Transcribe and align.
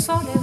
só 0.00 0.39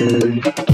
Lady 0.00 0.73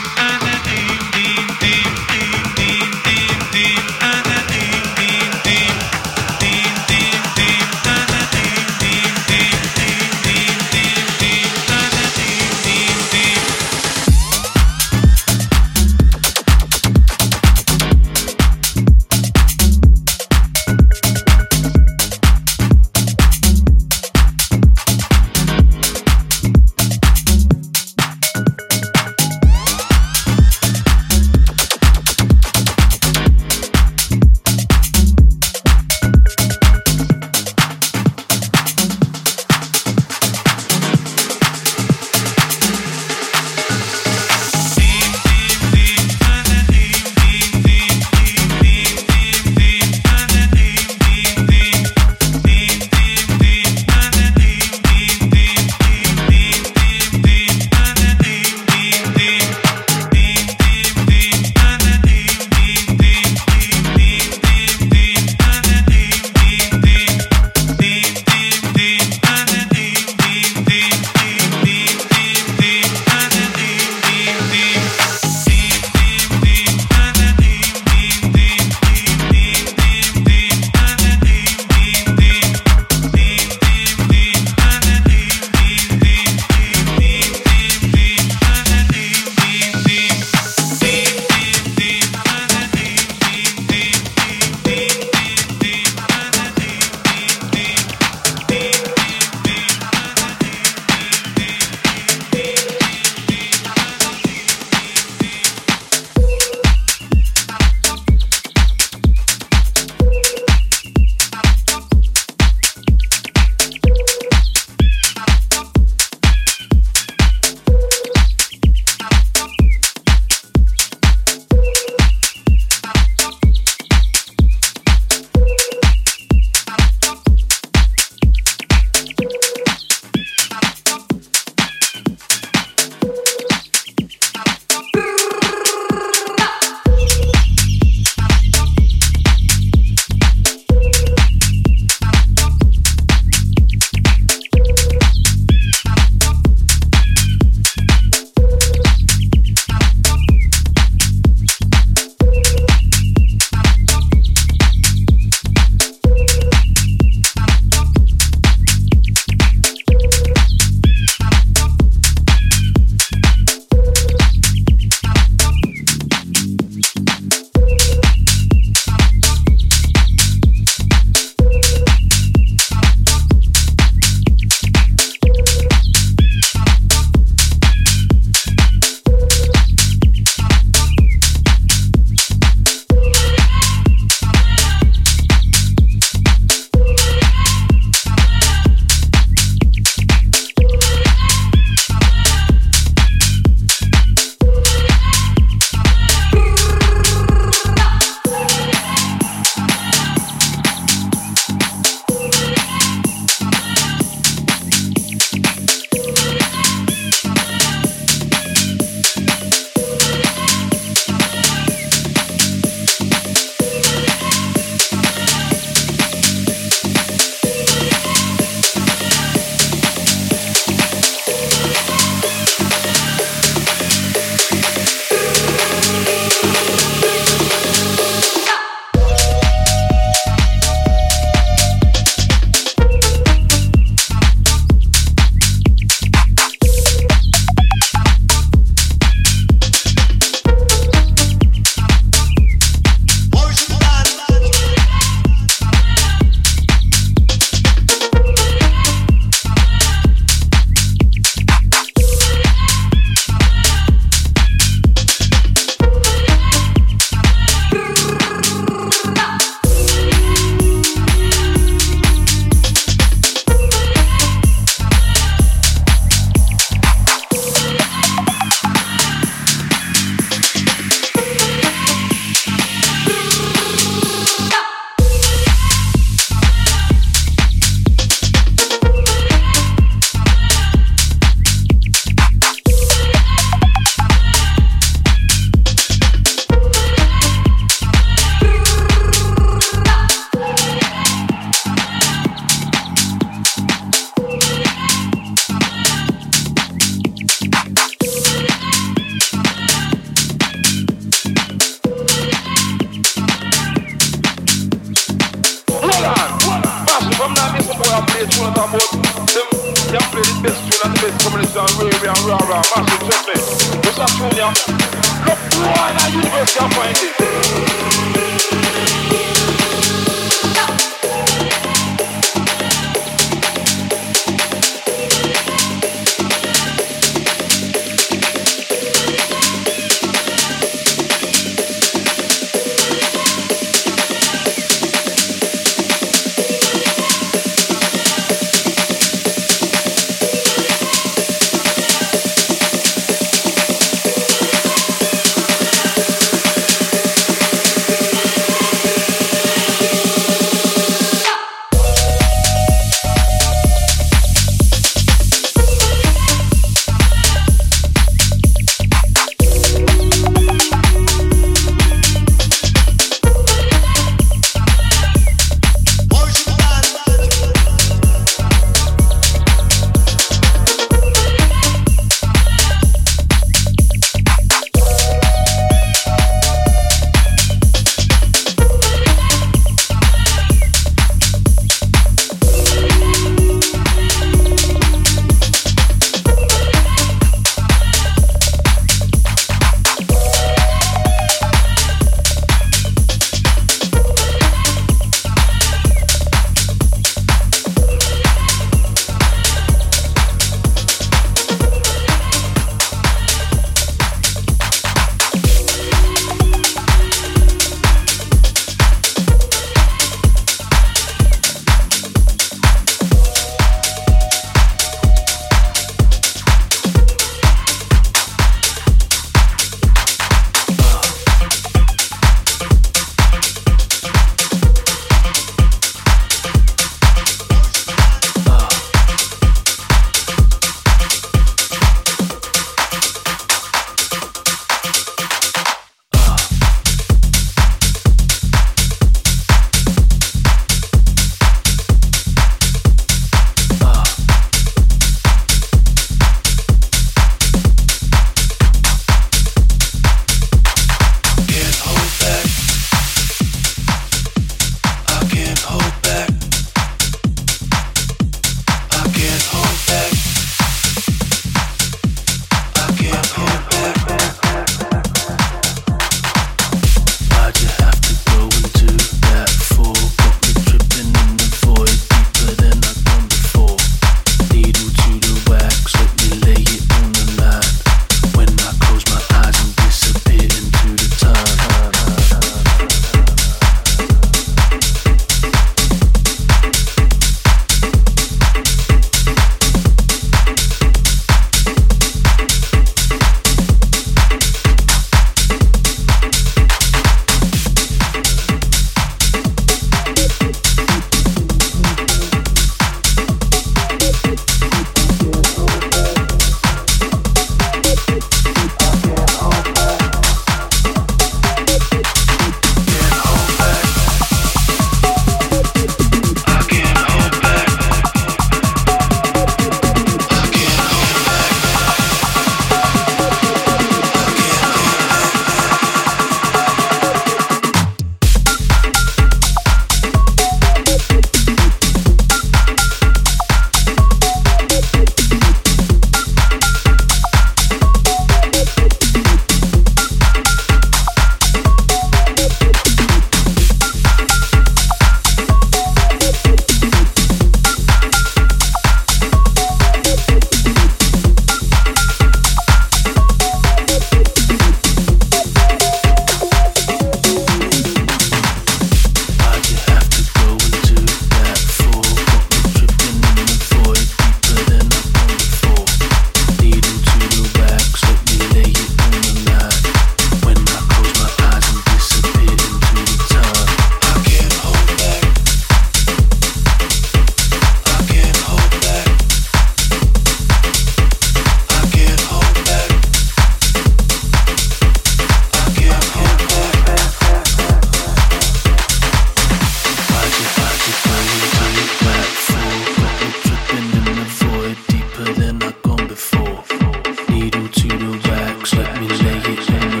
take 599.21 599.49
it 599.49 599.65
to. 599.67 600.00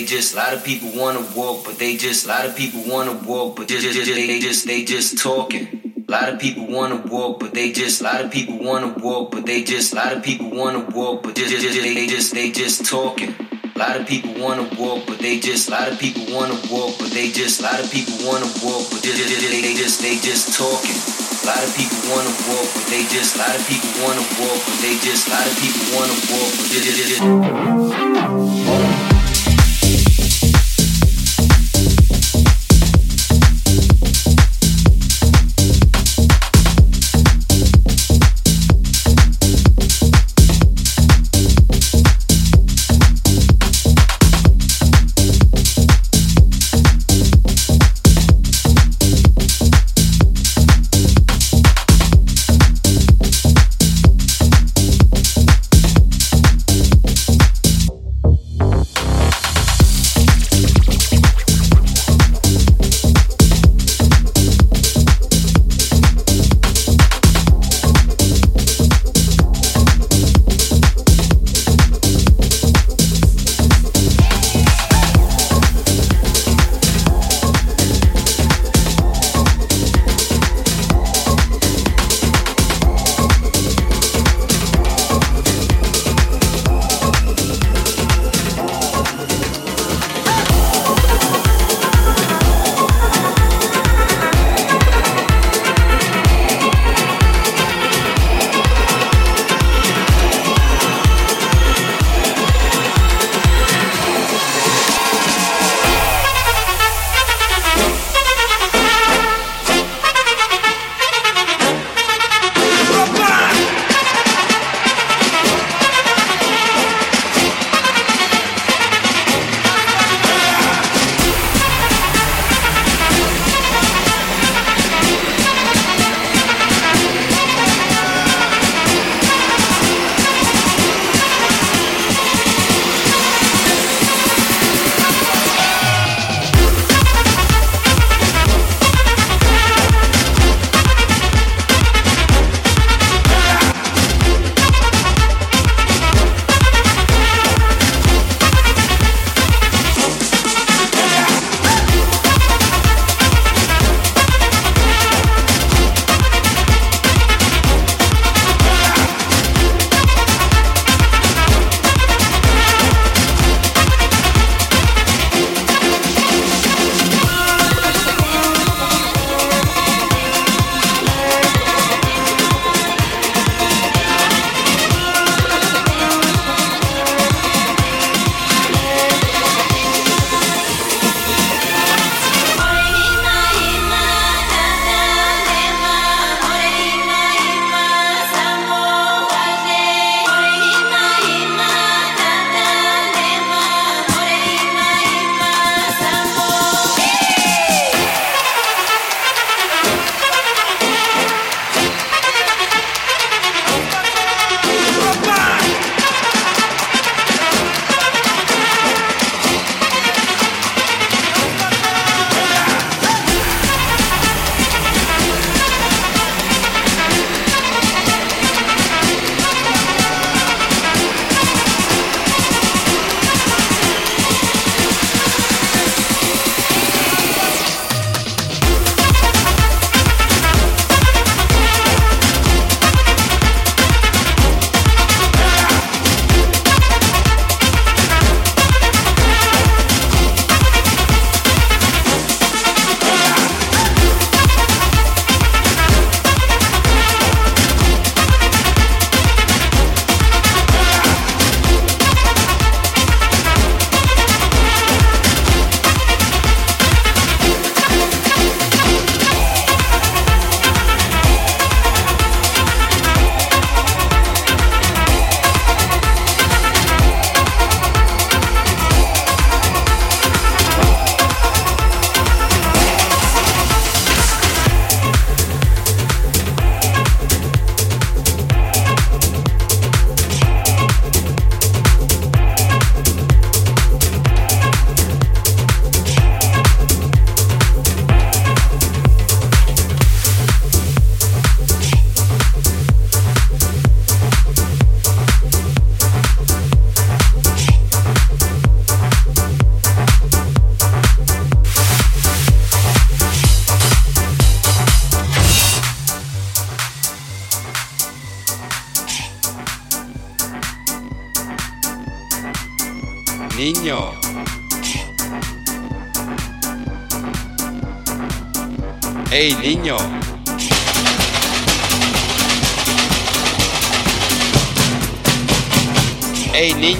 Just 0.00 0.32
a 0.32 0.36
lot 0.36 0.54
of 0.54 0.64
people 0.64 0.90
wanna 0.96 1.20
walk, 1.36 1.64
but 1.64 1.78
they 1.78 1.96
just, 1.96 2.24
a 2.24 2.28
lot 2.28 2.46
of 2.46 2.56
people 2.56 2.82
want 2.88 3.06
to 3.10 3.16
walk, 3.28 3.56
but 3.56 3.68
just, 3.68 3.84
they 3.84 4.40
just 4.40 4.66
they 4.66 4.84
just 4.84 5.18
talking. 5.18 5.66
A 6.08 6.10
lot 6.10 6.28
of 6.32 6.40
people 6.40 6.66
wanna 6.66 6.96
walk, 6.96 7.40
but 7.40 7.52
they 7.52 7.72
just 7.72 8.00
a 8.00 8.04
lot 8.04 8.24
of 8.24 8.30
people 8.30 8.58
wanna 8.58 8.88
walk, 8.98 9.30
but 9.32 9.44
they 9.44 9.62
just 9.62 9.92
a 9.92 9.96
lot 9.96 10.12
of 10.16 10.22
people 10.22 10.50
wanna 10.50 10.80
walk, 10.96 11.22
but 11.22 11.36
just, 11.36 11.52
just 11.52 11.80
they 11.80 12.06
just 12.06 12.32
they 12.32 12.50
just 12.50 12.84
talking. 12.86 13.34
A 13.74 13.78
lot 13.78 14.00
of 14.00 14.06
people 14.06 14.32
wanna 14.40 14.68
walk, 14.78 15.06
but 15.06 15.18
they 15.18 15.40
just 15.40 15.68
a 15.68 15.72
lot 15.72 15.88
of 15.88 15.98
people 15.98 16.24
wanna 16.34 16.58
walk, 16.70 16.96
but 16.98 17.10
they 17.10 17.30
just 17.30 17.60
a 17.60 17.64
lot 17.64 17.80
of 17.80 17.90
people 17.90 18.14
wanna 18.26 18.48
walk, 18.64 18.88
but 18.90 19.02
just, 19.02 19.16
just 19.18 19.40
they 19.40 19.74
just 19.74 20.00
they 20.00 20.16
just 20.16 20.56
talking. 20.56 20.98
A 21.42 21.46
lot 21.46 21.62
of 21.64 21.74
people 21.76 21.98
wanna 22.12 22.32
walk, 22.48 22.68
but 22.74 22.86
they 22.88 23.02
just 23.12 23.34
a 23.34 23.38
lot 23.42 23.54
of 23.56 23.66
people 23.66 23.90
wanna 24.04 24.24
walk, 24.40 24.60
but 24.62 24.78
they 24.80 24.94
just 25.02 25.26
a 25.26 25.30
lot 25.32 25.46
of 25.46 25.54
people 25.58 25.84
wanna 25.96 26.16
walk, 26.30 26.50
but 26.54 26.68
just, 26.70 26.86
just, 26.86 27.18
just. 27.18 27.81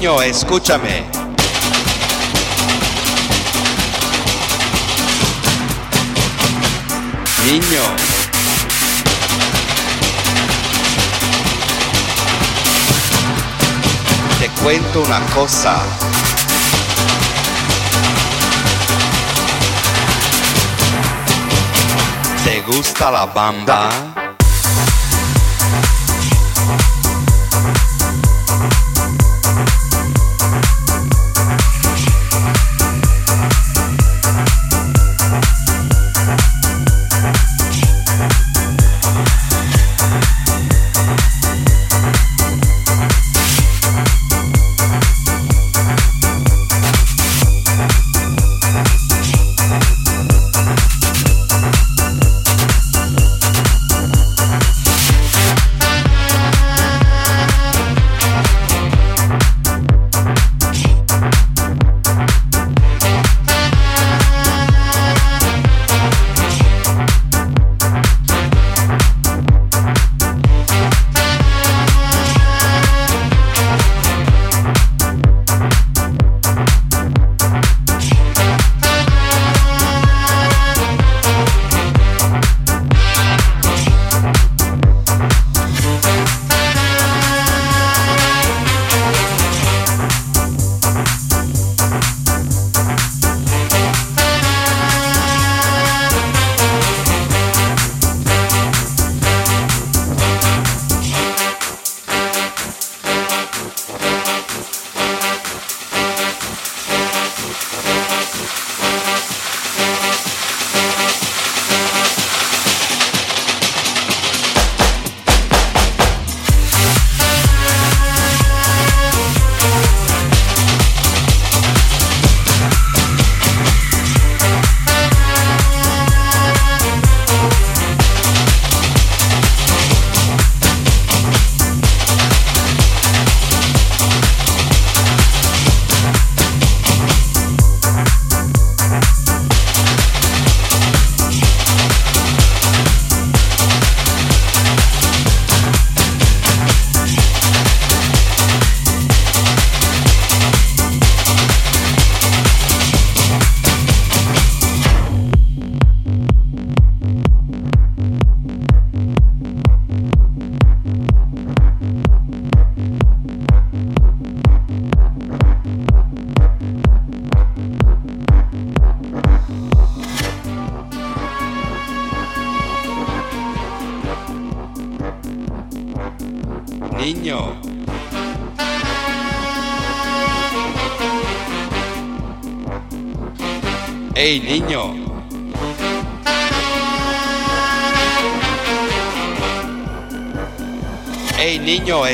Niño, 0.02 0.20
escúchame. 0.20 1.04
Niño. 7.46 7.82
Te 14.40 14.48
cuento 14.60 15.02
una 15.02 15.20
cosa. 15.26 15.80
¿Te 22.44 22.60
gusta 22.62 23.12
la 23.12 23.26
bamba? 23.26 24.11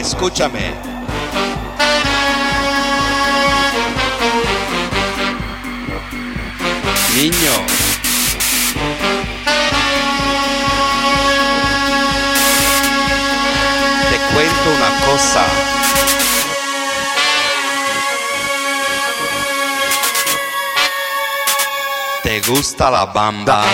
Escúchame. 0.00 0.74
Niño. 7.16 7.34
Te 14.10 14.16
cuento 14.34 14.70
una 14.76 15.06
cosa. 15.06 15.44
¿Te 22.22 22.40
gusta 22.42 22.90
la 22.90 23.06
bamba? 23.06 23.64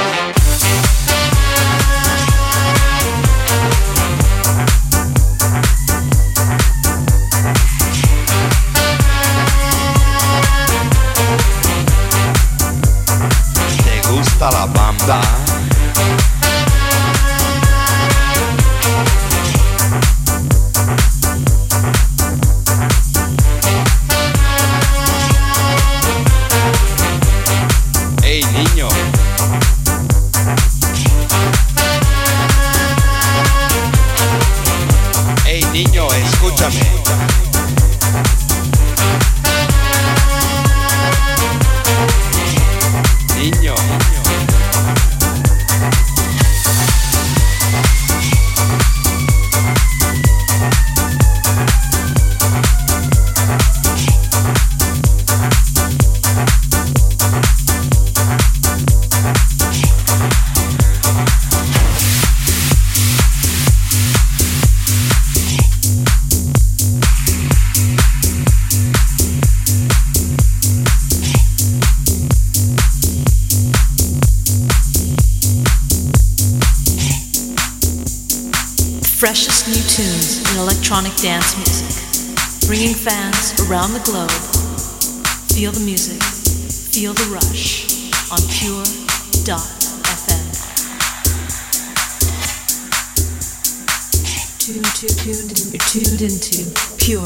New 79.66 79.80
tunes 79.88 80.44
in 80.52 80.58
electronic 80.58 81.14
dance 81.16 81.56
music, 81.56 81.88
bringing 82.68 82.92
fans 82.92 83.58
around 83.62 83.94
the 83.94 84.00
globe. 84.04 84.30
Feel 85.56 85.72
the 85.72 85.80
music, 85.80 86.22
feel 86.92 87.14
the 87.14 87.24
rush 87.32 88.12
on 88.30 88.38
Pure.fm. 88.52 88.84
Tuned 94.58 94.84
tuned 95.16 95.50
you're 95.72 95.80
tuned 95.88 96.20
into 96.20 96.68
Pure.fm. 96.98 97.24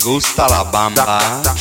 Gusta 0.00 0.46
la 0.48 0.64
bamba. 0.64 1.42